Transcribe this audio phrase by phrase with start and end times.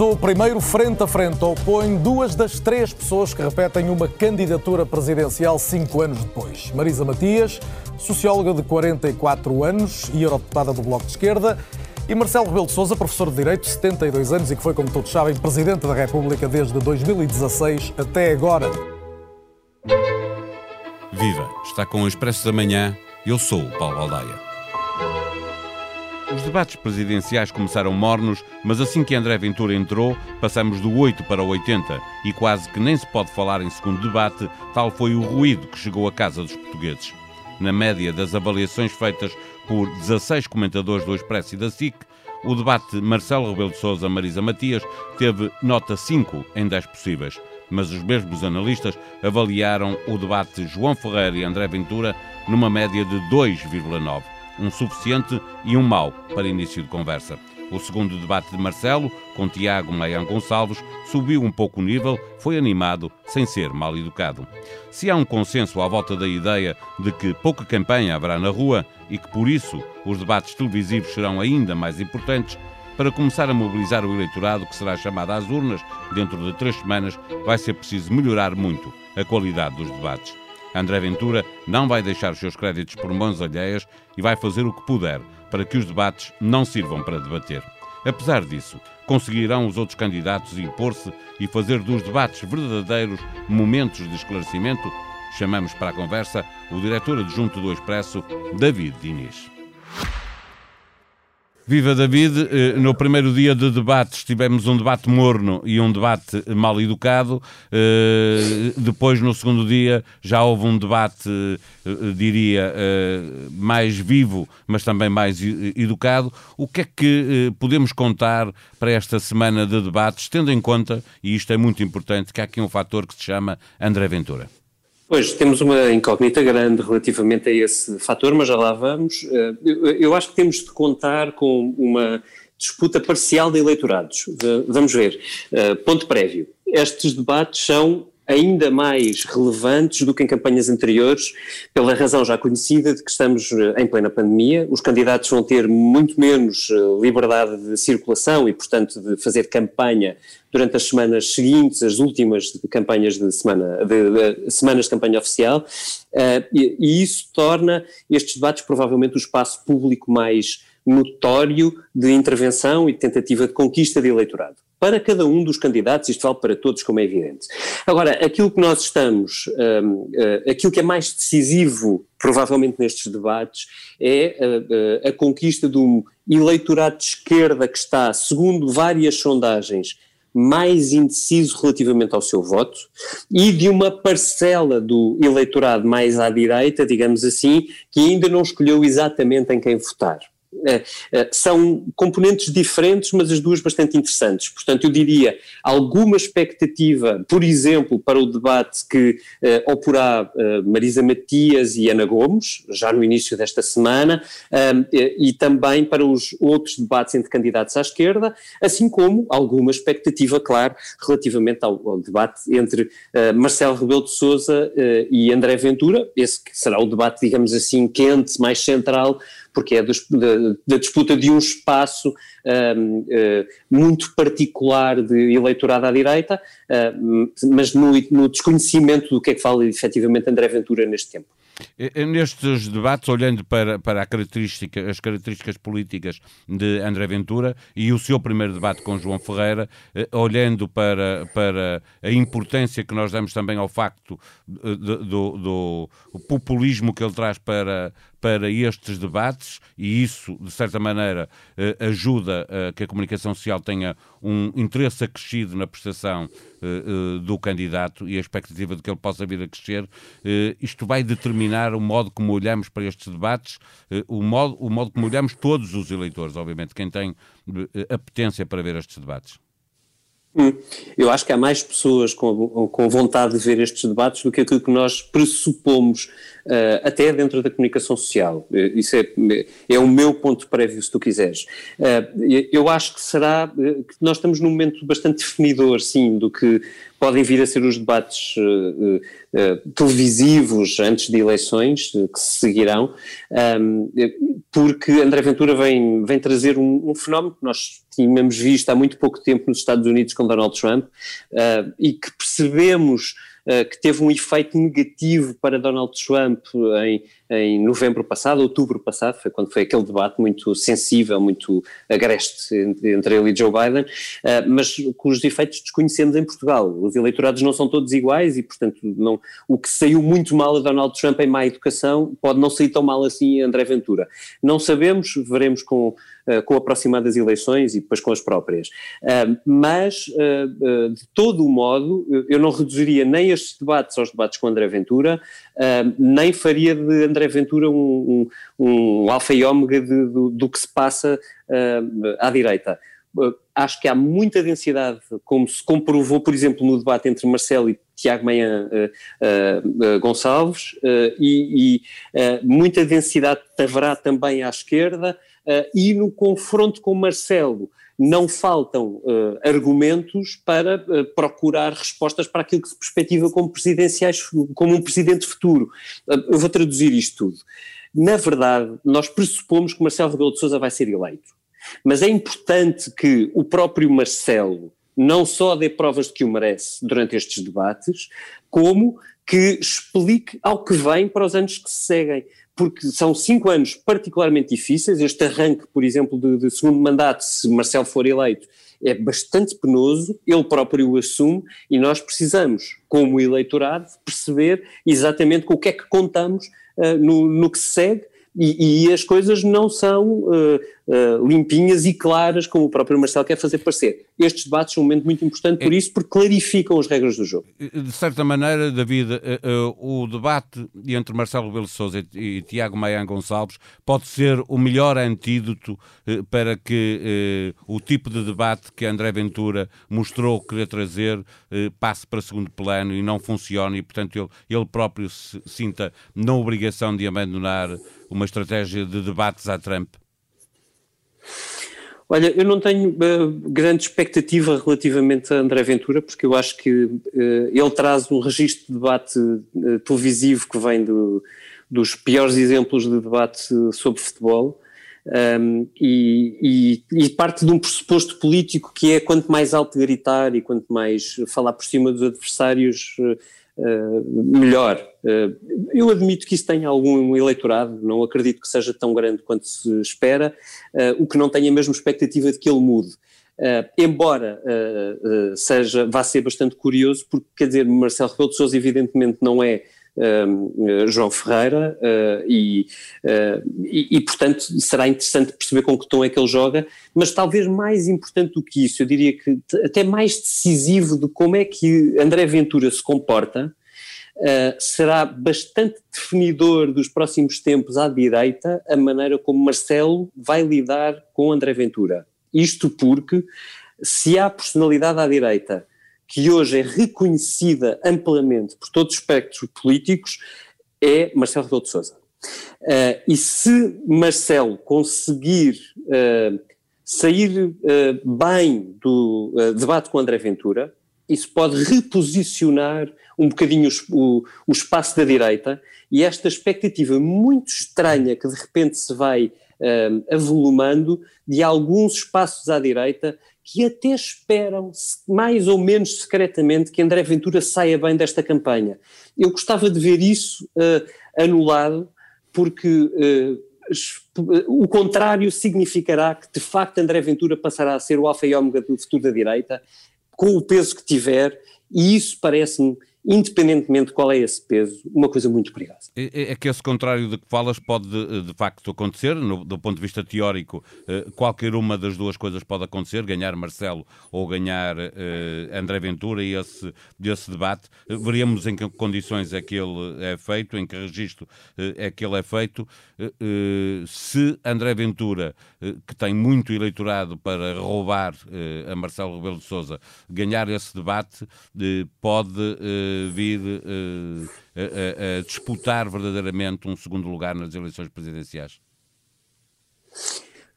[0.00, 5.58] O primeiro frente a frente opõe duas das três pessoas que repetem uma candidatura presidencial
[5.58, 6.72] cinco anos depois.
[6.72, 7.58] Marisa Matias,
[7.98, 11.58] socióloga de 44 anos e eurodeputada do Bloco de Esquerda,
[12.08, 15.10] e Marcelo Rebelo de Sousa, professor de Direito, 72 anos e que foi, como todos
[15.10, 18.70] sabem, Presidente da República desde 2016 até agora.
[21.12, 21.50] Viva!
[21.64, 22.96] Está com o Expresso da Manhã.
[23.26, 24.47] Eu sou o Paulo Baldaia.
[26.30, 31.42] Os debates presidenciais começaram mornos, mas assim que André Ventura entrou, passamos do 8 para
[31.42, 35.22] o 80 e quase que nem se pode falar em segundo debate, tal foi o
[35.22, 37.14] ruído que chegou à casa dos portugueses.
[37.58, 39.32] Na média das avaliações feitas
[39.66, 41.94] por 16 comentadores do Expresso e da SIC,
[42.44, 44.82] o debate Marcelo Rebelo de Sousa-Marisa Matias
[45.16, 51.38] teve nota 5 em 10 possíveis, mas os mesmos analistas avaliaram o debate João Ferreira
[51.38, 52.14] e André Ventura
[52.46, 57.38] numa média de 2,9 um suficiente e um mau para início de conversa.
[57.70, 62.56] O segundo debate de Marcelo, com Tiago Maian Gonçalves, subiu um pouco o nível, foi
[62.56, 64.46] animado, sem ser mal educado.
[64.90, 68.86] Se há um consenso à volta da ideia de que pouca campanha haverá na rua
[69.10, 72.58] e que, por isso, os debates televisivos serão ainda mais importantes,
[72.96, 75.80] para começar a mobilizar o eleitorado que será chamado às urnas
[76.14, 80.47] dentro de três semanas, vai ser preciso melhorar muito a qualidade dos debates.
[80.74, 84.72] André Ventura não vai deixar os seus créditos por mãos alheias e vai fazer o
[84.72, 87.62] que puder para que os debates não sirvam para debater.
[88.04, 94.90] Apesar disso, conseguirão os outros candidatos impor-se e fazer dos debates verdadeiros momentos de esclarecimento?
[95.36, 98.22] Chamamos para a conversa o diretor adjunto do Expresso,
[98.58, 99.50] David Diniz.
[101.68, 106.42] Viva David, eh, no primeiro dia de debates tivemos um debate morno e um debate
[106.56, 107.42] mal educado.
[107.70, 112.72] Eh, depois, no segundo dia, já houve um debate, eh, diria,
[113.52, 116.32] mais vivo, mas também mais educado.
[116.56, 121.34] O que é que podemos contar para esta semana de debates, tendo em conta, e
[121.34, 124.57] isto é muito importante, que há aqui um fator que se chama André Ventura?
[125.08, 129.24] Pois, temos uma incógnita grande relativamente a esse fator, mas já lá vamos.
[129.24, 132.22] Eh, eu acho que temos de contar com uma
[132.58, 134.26] disputa parcial de eleitorados.
[134.66, 135.18] Vamos ver.
[135.50, 136.46] Eh, ponto prévio.
[136.66, 141.32] Estes debates são ainda mais relevantes do que em campanhas anteriores,
[141.72, 145.66] pela razão já conhecida de que estamos eh, em plena pandemia, os candidatos vão ter
[145.66, 150.18] muito menos eh, liberdade de circulação e, portanto, de fazer campanha
[150.52, 155.18] durante as semanas seguintes, as últimas de campanhas de semana, de, de semanas de campanha
[155.18, 162.10] oficial, uh, e, e isso torna estes debates provavelmente o espaço público mais notório de
[162.12, 166.40] intervenção e de tentativa de conquista de eleitorado para cada um dos candidatos, isto vale
[166.40, 167.48] para todos, como é evidente.
[167.86, 173.66] Agora, aquilo que nós estamos, uh, aquilo que é mais decisivo, provavelmente nestes debates,
[174.00, 174.36] é
[175.04, 179.98] uh, a conquista de um eleitorado de esquerda que está, segundo várias sondagens,
[180.32, 182.78] mais indeciso relativamente ao seu voto
[183.30, 188.84] e de uma parcela do eleitorado mais à direita, digamos assim, que ainda não escolheu
[188.84, 190.20] exatamente em quem votar.
[190.66, 190.82] É,
[191.12, 194.48] é, são componentes diferentes, mas as duas bastante interessantes.
[194.48, 201.02] Portanto, eu diria alguma expectativa, por exemplo, para o debate que uh, oporá uh, Marisa
[201.02, 206.78] Matias e Ana Gomes, já no início desta semana, uh, e também para os outros
[206.78, 210.74] debates entre candidatos à esquerda, assim como alguma expectativa, claro,
[211.06, 212.88] relativamente ao, ao debate entre
[213.34, 214.72] Marcelo Rebelo de Sousa
[215.10, 219.18] e André Ventura, esse que será o debate, digamos assim, quente, mais central
[219.58, 222.14] porque é dos, da, da, disputa de um espaço
[222.46, 229.20] um, uh, eh, muito particular de eleitorado à direita, uh, mas no, no, desconhecimento do
[229.20, 231.26] que é que fala efetivamente André Ventura neste tempo.
[232.06, 238.20] Nestes debates, olhando para, para característica, as características políticas de André Ventura e o seu
[238.20, 243.56] primeiro debate com João Ferreira, eh, olhando para, para a importância que nós damos também
[243.56, 250.36] ao facto do, do, do populismo que ele traz para, para estes debates e isso,
[250.40, 255.66] de certa maneira, eh, ajuda a que a comunicação social tenha um interesse acrescido na
[255.66, 256.28] prestação
[256.60, 259.88] eh, eh, do candidato e a expectativa de que ele possa vir a crescer.
[260.60, 263.58] Isto vai determinar o modo como olhamos para estes debates,
[264.06, 267.14] o modo, o modo como olhamos todos os eleitores, obviamente, quem tem
[267.88, 269.38] apetência para ver estes debates.
[270.36, 270.52] Hum.
[270.96, 274.42] Eu acho que há mais pessoas com, com vontade de ver estes debates do que
[274.42, 276.10] aquilo que nós pressupomos,
[276.46, 278.46] uh, até dentro da comunicação social.
[278.52, 279.06] Eh, isso é,
[279.68, 281.46] é o meu ponto prévio, se tu quiseres.
[281.78, 286.60] Uh, eu acho que será que nós estamos num momento bastante definidor, sim, do que
[286.98, 292.94] podem vir a ser os debates uh, uh, televisivos antes de eleições que se seguirão,
[293.60, 293.90] um,
[294.50, 298.98] porque André Ventura vem, vem trazer um, um, fenómeno que nós tínhamos visto há muito
[298.98, 300.86] pouco tempo nos Estados Unidos com Donald Trump
[301.78, 303.14] e que percebemos
[303.46, 306.44] uh, que teve um efeito negativo para Donald Trump
[306.84, 312.54] em, em novembro passado, outubro passado, foi quando foi aquele debate muito sensível, muito agreste
[312.54, 316.68] entre ele e Joe Biden, uh, mas cujos efeitos desconhecemos em Portugal.
[316.80, 320.60] Os eleitorados não são todos iguais e, portanto, não, o que saiu muito mal a
[320.60, 324.06] Donald Trump em má educação pode não sair tão mal assim a André Ventura.
[324.42, 328.68] Não sabemos, veremos com eh, com aproximadas eleições e depois com as próprias.
[329.02, 334.38] Uh, mas, uh, de todo o modo, eu não reduziria nem estes debates aos debates
[334.38, 335.20] com André Ventura,
[335.98, 338.28] nem faria de André Ventura um,
[338.58, 341.18] um, um alfa e ômega de, do, do, que se passa
[342.18, 342.78] à direita
[343.54, 347.78] acho que há muita densidade, como se comprovou, por exemplo, no debate entre Marcelo e
[347.98, 351.82] Tiago Manhã uh, uh, Gonçalves, uh, e,
[352.14, 355.18] e muita densidade haverá também à esquerda,
[355.74, 359.02] e no confronto com Marcelo não faltam
[359.42, 360.84] argumentos para
[361.16, 364.22] procurar respostas para aquilo que se perspectiva como presidenciais,
[364.54, 365.70] como um presidente futuro.
[366.06, 367.38] eu vou traduzir isto tudo.
[367.94, 371.34] Na verdade, nós pressupomos que Marcelo Rebelo de Sousa vai ser eleito.
[371.82, 376.84] Mas é importante que o próprio Marcelo não só dê provas de que o merece
[376.84, 378.08] durante estes debates,
[378.50, 382.26] como que explique ao que vem para os anos que se seguem.
[382.56, 384.98] Porque são cinco anos particularmente difíceis.
[384.98, 388.48] Este arranque, por exemplo, de, de segundo mandato, se Marcelo for eleito,
[388.82, 395.54] é bastante penoso, ele próprio o assume e nós precisamos, como eleitorado, perceber exatamente com
[395.54, 396.46] o que é que contamos
[396.76, 398.04] uh, no, no que se segue
[398.38, 403.24] e, e, as coisas não são uh, uh, limpinhas e claras como o próprio Marcelo
[403.24, 404.06] quer fazer parecer.
[404.16, 407.24] Estes debates são um momento muito importante por é, isso, porque clarificam as regras do
[407.24, 407.46] jogo.
[407.58, 413.04] De certa maneira, David, uh, o debate entre Marcelo Rebelo Sousa e, e Tiago Maia
[413.04, 415.76] Gonçalves pode ser o melhor antídoto
[416.30, 421.22] para que o tipo de debate que André Ventura mostrou querer trazer
[421.78, 426.34] passe para segundo plano e não funcione e, portanto, ele, ele próprio se sinta na
[426.34, 427.70] obrigação de abandonar
[428.10, 429.94] uma estratégia de debates à Trump?
[432.10, 436.84] Olha, eu não tenho uh, grande expectativa relativamente a André Ventura, porque eu acho que
[436.84, 437.00] uh,
[437.52, 441.22] ele traz um registro de debate uh, televisivo que vem do,
[441.70, 444.58] dos piores exemplos de debate sobre futebol.
[445.06, 450.34] Um, e, e, e, parte de um pressuposto político que é quanto mais alto gritar
[450.34, 452.96] e quanto mais falar por cima dos adversários,
[454.04, 454.80] melhor.
[455.02, 459.46] Uh, eu admito que isso tenha algum eleitorado, não acredito que seja tão grande quanto
[459.46, 460.34] se espera,
[460.74, 462.96] uh, o que não tenho a mesma expectativa de que ele mude.
[463.76, 464.42] embora
[465.36, 469.62] seja, vá ser bastante curioso, porque quer dizer, Marcelo Rebelo de Sousa evidentemente não é
[469.98, 472.68] Uh, João Ferreira uh, e,
[473.02, 477.10] uh, e, e, portanto, será interessante perceber com que tom é que ele joga, mas
[477.10, 481.44] talvez mais importante do que isso, eu diria que até mais decisivo de como é
[481.44, 483.52] que André Ventura se comporta,
[484.58, 491.30] será bastante definidor dos próximos tempos à direita a maneira como Marcelo vai lidar com
[491.30, 492.04] André Ventura.
[492.34, 493.24] Isto porque,
[493.80, 495.66] se há personalidade à direita
[496.08, 500.18] que hoje é reconhecida amplamente por todos os espectros políticos,
[500.80, 501.98] é Marcelo Rebelo de Sousa.
[502.62, 506.40] Uh, e se Marcelo conseguir uh,
[506.82, 510.74] sair uh, bem do debate com André Ventura,
[511.08, 518.14] isso pode reposicionar um bocadinho o, o, espaço da direita e esta expectativa muito estranha
[518.14, 519.32] que de repente se vai
[520.10, 523.18] avolumando de alguns espaços à direita
[523.50, 524.70] que até esperam,
[525.08, 528.78] mais ou menos secretamente, que André Ventura saia bem desta campanha.
[529.16, 530.86] Eu gostava de ver isso uh,
[531.18, 531.88] anulado,
[532.30, 533.48] porque uh,
[534.46, 538.60] o contrário significará que, de facto, André Ventura passará a ser o alfa e ômega
[538.60, 539.62] do futuro da direita,
[540.10, 541.40] com o peso que tiver,
[541.72, 545.90] e isso parece-me independentemente de qual é esse peso, uma coisa muito perigosa.
[545.96, 549.58] É, é que esse contrário de que falas pode de, de facto acontecer, no, do
[549.58, 554.26] ponto de vista teórico, eh, qualquer uma das duas coisas pode acontecer, ganhar Marcelo ou
[554.26, 557.68] ganhar eh, André Ventura e esse, esse debate.
[557.88, 561.26] Veríamos em que condições é que ele é feito, em que registro
[561.56, 562.66] eh, é que ele é feito.
[562.98, 568.14] Eh, eh, se André Ventura, eh, que tem muito eleitorado para roubar
[568.70, 571.26] a Marcelo Rebelo de Sousa, ganhar esse debate,
[572.00, 572.56] pode
[573.12, 578.60] vir uh, a, a, disputar verdadeiramente um segundo lugar nas eleições presidenciais?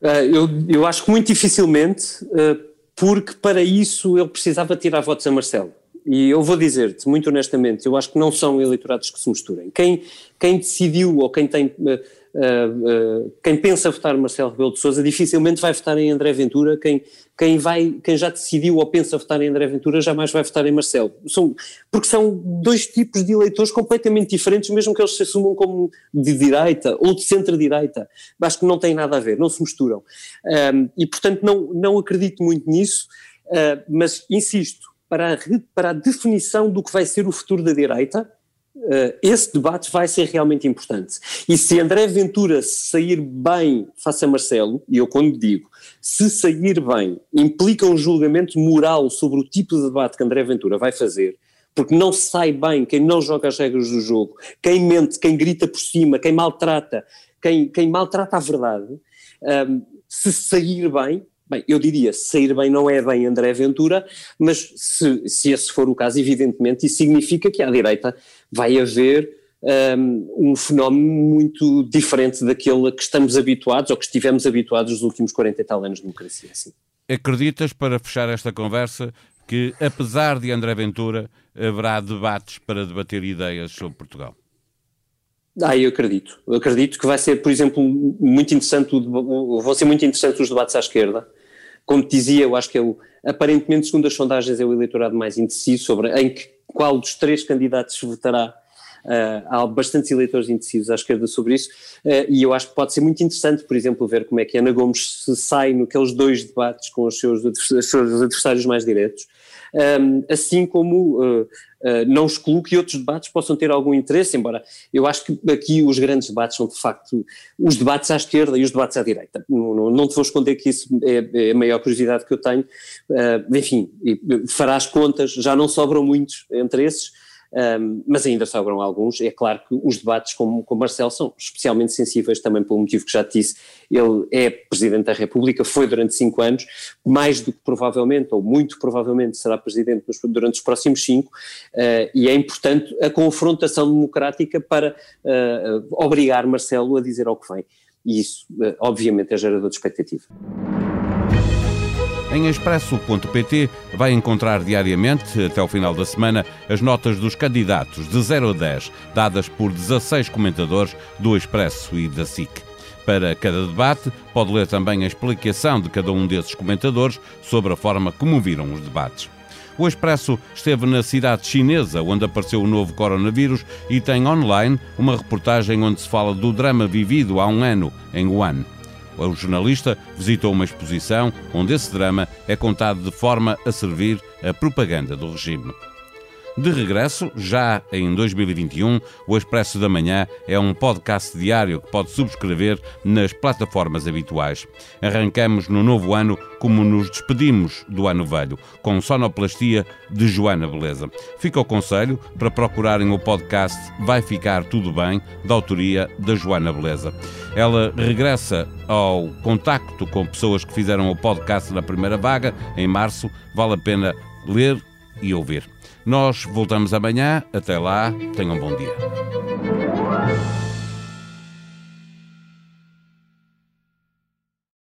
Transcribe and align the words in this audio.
Uh, 0.02 0.08
eu, 0.34 0.50
eu 0.68 0.86
acho 0.86 1.06
que 1.06 1.12
muito 1.12 1.28
dificilmente, 1.28 2.24
uh, 2.26 2.60
porque 2.96 3.34
para 3.34 3.62
isso 3.62 4.18
ele 4.18 4.30
precisava 4.30 4.76
tirar 4.76 5.02
votos 5.02 5.26
a 5.28 5.32
Marcelo. 5.32 5.74
E 6.06 6.30
eu 6.30 6.42
vou 6.42 6.58
dizer-te, 6.58 7.08
muito 7.08 7.30
honestamente, 7.30 7.86
eu 7.86 7.96
acho 7.96 8.12
que 8.12 8.18
não 8.18 8.32
são 8.32 8.60
eleitorados 8.60 9.12
que 9.12 9.20
se 9.20 9.30
misturem. 9.30 9.70
Quem, 9.70 10.04
quem 10.40 10.58
decidiu 10.58 11.18
ou 11.18 11.30
quem 11.30 11.48
tem 11.48 11.76
Uh, 12.34 13.30
quem 13.44 13.58
pensa 13.58 13.92
votar 13.92 14.16
Marcelo 14.18 14.52
Rebelo 14.52 14.72
de 14.72 14.80
Sousa 14.80 15.04
dificilmente 15.04 15.60
vai 15.60 15.74
votar 15.74 15.98
em 15.98 16.12
André 16.12 16.32
Ventura, 16.32 16.78
quem, 16.78 17.04
quem, 17.38 17.58
vai, 17.58 17.96
quem 18.02 18.16
já 18.16 18.30
decidiu 18.30 18.78
ou 18.78 18.86
pensa 18.86 19.18
votar 19.18 19.42
em 19.42 19.50
André 19.50 19.68
Ventura 19.68 20.00
jamais 20.00 20.32
vai 20.32 20.42
votar 20.42 20.66
em 20.66 20.72
Marcelo, 20.72 21.12
são, 21.28 21.54
porque 21.92 22.08
são 22.08 22.42
dois 22.62 22.88
tipos 22.88 23.26
de 23.26 23.34
eleitores 23.34 23.70
completamente 23.70 24.30
diferentes, 24.30 24.70
mesmo 24.70 24.94
que 24.94 25.02
eles 25.02 25.18
se 25.18 25.24
assumam 25.24 25.54
como 25.54 25.92
de 26.14 26.34
direita 26.34 26.96
ou 27.02 27.14
de 27.14 27.22
centro-direita, 27.22 28.08
acho 28.42 28.60
que 28.60 28.66
não 28.66 28.80
tem 28.80 28.94
nada 28.94 29.18
a 29.18 29.20
ver, 29.20 29.38
não 29.38 29.50
se 29.50 29.62
misturam, 29.62 30.02
um, 30.74 30.90
e 30.98 31.06
portanto 31.06 31.44
não, 31.44 31.74
não 31.74 31.98
acredito 32.00 32.42
muito 32.44 32.70
nisso, 32.70 33.08
uh, 33.48 33.84
mas 33.90 34.26
insisto, 34.30 34.90
para 35.10 35.34
a, 35.34 35.38
para 35.76 35.90
a 35.90 35.94
definição 35.94 36.72
do 36.72 36.82
que 36.82 36.94
vai 36.94 37.06
ser 37.06 37.28
o 37.28 37.32
futuro 37.34 37.62
da 37.62 37.74
direita, 37.74 38.32
Uh, 38.74 39.14
esse 39.22 39.52
debate 39.54 39.92
vai 39.92 40.08
ser 40.08 40.28
realmente 40.30 40.66
importante. 40.68 41.20
E 41.48 41.58
se 41.58 41.80
André 41.80 42.08
Ventura 42.08 42.62
sair 42.62 43.20
bem 43.20 43.88
face 44.02 44.24
a 44.24 44.28
Marcelo, 44.28 44.82
e 44.88 44.98
eu 44.98 45.08
quando 45.08 45.38
digo, 45.38 45.70
se 46.02 46.30
sair 46.30 46.80
bem, 46.80 47.20
implica 47.34 47.86
um 47.86 47.98
julgamento 47.98 48.58
moral 48.58 49.10
sobre 49.10 49.42
o 49.42 49.44
tipo 49.44 49.76
de 49.76 49.84
debate 49.84 50.18
que 50.18 50.24
André 50.24 50.44
Ventura 50.44 50.78
vai 50.78 50.92
fazer, 50.92 51.38
porque 51.76 51.96
não 51.96 52.14
sai 52.14 52.54
bem 52.54 52.86
quem 52.86 53.02
não 53.02 53.22
joga 53.22 53.50
as 53.50 53.58
regras 53.58 53.90
do 53.90 54.00
jogo, 54.00 54.36
quem 54.62 54.82
mente, 54.82 55.20
quem 55.20 55.36
grita 55.36 55.68
por 55.68 55.80
cima, 55.80 56.18
quem 56.18 56.32
maltrata, 56.32 57.06
quem, 57.42 57.68
quem 57.68 57.90
maltrata 57.90 58.38
a 58.38 58.40
verdade, 58.40 58.94
um, 58.94 59.00
ehm, 59.50 59.82
se 60.08 60.32
sair 60.32 60.90
bem, 60.90 61.26
Bem, 61.52 61.66
eu 61.68 61.78
diria, 61.78 62.14
sair 62.14 62.56
bem 62.56 62.70
não 62.70 62.90
é 62.90 63.02
bem 63.02 63.26
André 63.26 63.52
Ventura, 63.52 64.08
mas 64.40 64.72
se, 64.78 65.28
se 65.28 65.52
esse 65.52 65.70
for 65.70 65.90
o 65.90 65.94
caso, 65.94 66.18
evidentemente, 66.18 66.86
isso 66.86 66.96
significa 66.96 67.52
que 67.52 67.62
à 67.62 67.70
direita 67.70 68.16
vai 68.50 68.80
haver 68.80 69.38
um, 69.62 70.52
um 70.52 70.56
fenómeno 70.56 71.12
muito 71.12 71.84
diferente 71.90 72.46
daquele 72.46 72.88
a 72.88 72.92
que 72.94 73.04
estamos 73.04 73.36
habituados 73.36 73.92
ou 73.92 73.98
que 73.98 74.06
estivemos 74.06 74.48
habituados 74.48 74.94
nos 74.94 75.02
últimos 75.02 75.34
40 75.34 75.62
e 75.62 75.66
tal 75.66 75.84
anos 75.84 75.98
de 75.98 76.04
democracia. 76.04 76.52
Sim. 76.54 76.72
Acreditas, 77.10 77.74
para 77.74 78.00
fechar 78.00 78.30
esta 78.30 78.54
conversa, 78.54 79.14
que 79.46 79.74
apesar 79.82 80.40
de 80.40 80.52
André 80.52 80.74
Ventura, 80.74 81.30
haverá 81.54 82.00
debates 82.00 82.60
para 82.60 82.86
debater 82.86 83.26
ideias 83.26 83.74
sobre 83.74 83.98
Portugal? 83.98 84.38
Ah, 85.62 85.76
eu 85.76 85.90
acredito. 85.90 86.40
Eu 86.48 86.56
acredito 86.56 86.98
que 86.98 87.06
vai 87.06 87.18
ser, 87.18 87.42
por 87.42 87.52
exemplo, 87.52 87.84
muito 87.84 88.54
interessante, 88.54 88.92
vão 88.92 89.74
ser 89.74 89.84
muito 89.84 90.06
interessantes 90.06 90.40
os 90.40 90.48
debates 90.48 90.78
à 90.78 90.80
esquerda 90.80 91.28
como 91.86 92.08
dizia, 92.08 92.44
eu 92.44 92.56
acho 92.56 92.70
que 92.70 92.78
é 92.78 92.82
o, 92.82 92.98
aparentemente, 93.26 93.88
segundo 93.88 94.08
as 94.08 94.14
sondagens, 94.14 94.60
é 94.60 94.66
o 94.66 94.74
eleitorado 94.74 95.16
mais 95.16 95.38
indeciso 95.38 95.84
sobre 95.84 96.10
em 96.20 96.34
que, 96.34 96.50
qual 96.68 96.98
dos 97.00 97.16
três 97.16 97.44
candidatos 97.44 98.00
votará. 98.02 98.54
Uh, 99.06 99.42
há 99.50 99.66
bastantes 99.66 100.12
eleitores 100.12 100.48
indecisos 100.48 100.90
à 100.90 100.96
esquerda 100.96 101.26
sobre 101.26 101.56
isso, 101.56 101.70
uh, 102.06 102.26
e 102.30 102.44
eu 102.44 102.54
acho 102.54 102.70
que 102.70 102.76
pode 102.76 102.94
ser 102.94 103.02
muito 103.02 103.24
interessante, 103.24 103.64
por 103.64 103.76
exemplo, 103.76 104.08
ver 104.08 104.26
como 104.26 104.40
é 104.40 104.46
que 104.46 104.58
Ana 104.58 104.72
Gomes 104.72 105.24
se 105.26 105.36
sai 105.36 105.74
naqueles 105.74 106.14
dois 106.14 106.44
debates 106.44 106.90
com 106.90 107.06
os 107.06 107.20
seus, 107.20 107.44
os 107.44 107.90
seus 107.90 108.22
adversários 108.22 108.66
mais 108.66 108.86
diretos, 108.86 109.28
um, 109.74 110.24
assim 110.30 110.66
como 110.66 111.24
uh, 111.24 111.48
não 112.06 112.26
excluo 112.26 112.62
que 112.62 112.78
outros 112.78 112.98
debates 112.98 113.30
possam 113.30 113.56
ter 113.56 113.72
algum 113.72 113.94
interesse, 113.94 114.36
embora 114.36 114.62
eu 114.94 115.08
acho 115.08 115.26
que 115.26 115.40
aqui 115.50 115.82
os 115.82 115.98
grandes 115.98 116.28
debates 116.28 116.58
são 116.58 116.68
de 116.68 116.78
facto 116.78 117.26
os 117.58 117.78
debates 117.78 118.12
à 118.12 118.18
esquerda 118.18 118.58
e 118.58 118.64
os 118.64 118.72
debates 118.72 118.98
à 118.98 119.04
direita. 119.04 119.44
Não, 119.50 119.74
não, 119.74 119.90
não 119.90 120.08
te 120.08 120.14
vou 120.14 120.22
esconder 120.22 120.56
que 120.56 120.70
isso 120.70 120.90
é, 121.04 121.48
é, 121.48 121.52
a 121.52 121.56
maior 121.56 121.80
curiosidade 121.80 122.26
que 122.26 122.34
eu 122.34 122.38
tenho. 122.38 122.66
Enfim, 123.56 123.90
farás 124.48 124.86
contas, 124.86 125.32
já 125.32 125.56
não 125.56 125.68
sobram 125.68 126.04
muitos 126.04 126.46
entre 126.52 126.84
esses, 126.84 127.12
um, 127.54 128.04
mas 128.08 128.26
ainda 128.26 128.46
sobram 128.46 128.82
alguns. 128.82 129.20
É 129.22 129.32
claro 129.32 129.60
que 129.68 129.80
os 129.84 129.98
debates 129.98 130.34
com, 130.34 130.64
com 130.64 130.76
Marcelo 130.76 131.12
são 131.12 131.34
especialmente 131.38 131.92
sensíveis 131.92 132.40
também 132.40 132.64
pelo 132.64 132.80
motivo 132.80 133.06
que 133.06 133.12
já 133.12 133.24
te 133.24 133.40
disse. 133.40 133.56
Ele 133.90 134.26
é 134.32 134.50
Presidente 134.50 135.06
da 135.06 135.14
República, 135.14 135.64
foi 135.66 135.86
durante 135.86 136.14
cinco 136.14 136.42
anos, 136.42 136.66
mais 137.06 137.42
do 137.42 137.52
que 137.52 137.60
provavelmente, 137.64 138.30
ou 138.32 138.42
muito 138.42 138.80
provavelmente, 138.80 139.38
será 139.38 139.58
Presidente 139.58 140.06
durante 140.26 140.56
os 140.56 140.62
próximos 140.62 141.04
cinco, 141.04 141.32
uh, 141.74 142.10
e 142.16 142.30
é 142.30 142.34
importante 142.34 142.96
a 143.02 143.10
confrontação 143.10 143.88
democrática 143.88 144.60
para 144.62 144.96
uh, 145.24 145.88
obrigar 145.92 146.48
Marcelo 146.48 146.98
a 146.98 147.02
dizer 147.02 147.28
ao 147.28 147.36
que 147.36 147.54
vem. 147.54 147.66
E 148.06 148.20
isso, 148.20 148.46
uh, 148.52 148.76
obviamente, 148.80 149.34
é 149.34 149.38
gerador 149.38 149.70
de 149.70 149.76
expectativa. 149.76 150.24
Em 152.34 152.48
expresso.pt 152.48 153.70
vai 153.94 154.14
encontrar 154.14 154.64
diariamente, 154.64 155.44
até 155.44 155.62
o 155.62 155.68
final 155.68 155.94
da 155.94 156.06
semana, 156.06 156.46
as 156.70 156.80
notas 156.80 157.20
dos 157.20 157.36
candidatos 157.36 158.08
de 158.08 158.22
0 158.22 158.52
a 158.52 158.54
10, 158.54 158.92
dadas 159.14 159.50
por 159.50 159.70
16 159.70 160.30
comentadores 160.30 160.96
do 161.20 161.36
Expresso 161.36 162.00
e 162.00 162.08
da 162.08 162.26
SIC. 162.26 162.50
Para 163.06 163.36
cada 163.36 163.68
debate, 163.68 164.14
pode 164.34 164.54
ler 164.54 164.66
também 164.66 165.04
a 165.04 165.08
explicação 165.08 165.82
de 165.82 165.90
cada 165.90 166.14
um 166.14 166.26
desses 166.26 166.56
comentadores 166.56 167.20
sobre 167.42 167.74
a 167.74 167.76
forma 167.76 168.14
como 168.14 168.40
viram 168.40 168.74
os 168.74 168.80
debates. 168.80 169.30
O 169.78 169.86
Expresso 169.86 170.40
esteve 170.56 170.86
na 170.86 171.04
cidade 171.04 171.46
chinesa, 171.46 172.02
onde 172.02 172.24
apareceu 172.24 172.62
o 172.62 172.68
novo 172.68 172.94
coronavírus, 172.94 173.66
e 173.90 174.00
tem 174.00 174.26
online 174.26 174.80
uma 174.98 175.18
reportagem 175.18 175.84
onde 175.84 176.00
se 176.00 176.08
fala 176.08 176.34
do 176.34 176.54
drama 176.54 176.88
vivido 176.88 177.42
há 177.42 177.48
um 177.48 177.62
ano 177.62 177.92
em 178.14 178.26
Wuhan. 178.26 178.64
O 179.18 179.34
jornalista 179.34 179.98
visitou 180.18 180.52
uma 180.52 180.66
exposição 180.66 181.32
onde 181.54 181.74
esse 181.74 181.92
drama 181.92 182.28
é 182.48 182.56
contado 182.56 183.02
de 183.02 183.12
forma 183.12 183.58
a 183.66 183.72
servir 183.72 184.20
a 184.44 184.54
propaganda 184.54 185.16
do 185.16 185.32
regime. 185.32 185.74
De 186.58 186.70
regresso, 186.70 187.32
já 187.36 187.82
em 187.94 188.14
2021, 188.14 189.00
o 189.26 189.38
Expresso 189.38 189.80
da 189.80 189.88
Manhã 189.88 190.28
é 190.46 190.60
um 190.60 190.74
podcast 190.74 191.38
diário 191.38 191.80
que 191.80 191.90
pode 191.90 192.12
subscrever 192.12 192.78
nas 193.06 193.32
plataformas 193.32 194.06
habituais. 194.06 194.68
Arrancamos 195.02 195.70
no 195.70 195.82
novo 195.82 196.14
ano 196.14 196.38
como 196.60 196.84
nos 196.84 197.10
despedimos 197.10 197.86
do 197.88 198.06
ano 198.06 198.26
velho, 198.26 198.60
com 198.82 199.00
sonoplastia 199.00 199.86
de 200.10 200.28
Joana 200.28 200.68
Beleza. 200.68 201.10
Fica 201.40 201.60
o 201.60 201.66
conselho 201.66 202.20
para 202.38 202.52
procurarem 202.52 203.12
o 203.12 203.20
podcast 203.20 203.78
Vai 204.02 204.22
Ficar 204.22 204.66
Tudo 204.66 204.92
Bem, 204.92 205.22
da 205.46 205.56
autoria 205.56 206.10
da 206.20 206.36
Joana 206.36 206.74
Beleza. 206.74 207.14
Ela 207.56 207.94
regressa 207.96 208.68
ao 208.90 209.30
contacto 209.42 210.06
com 210.08 210.26
pessoas 210.26 210.66
que 210.66 210.74
fizeram 210.74 211.10
o 211.10 211.16
podcast 211.16 211.72
na 211.74 211.82
primeira 211.82 212.18
vaga, 212.18 212.54
em 212.76 212.88
março. 212.88 213.32
Vale 213.56 213.76
a 213.76 213.78
pena 213.78 214.14
ler 214.46 214.82
e 215.22 215.34
ouvir. 215.34 215.64
Nós 216.06 216.44
voltamos 216.46 216.94
amanhã. 216.94 217.44
Até 217.54 217.78
lá, 217.78 218.14
tenham 218.36 218.56
um 218.56 218.60
bom 218.60 218.76
dia. 218.76 218.96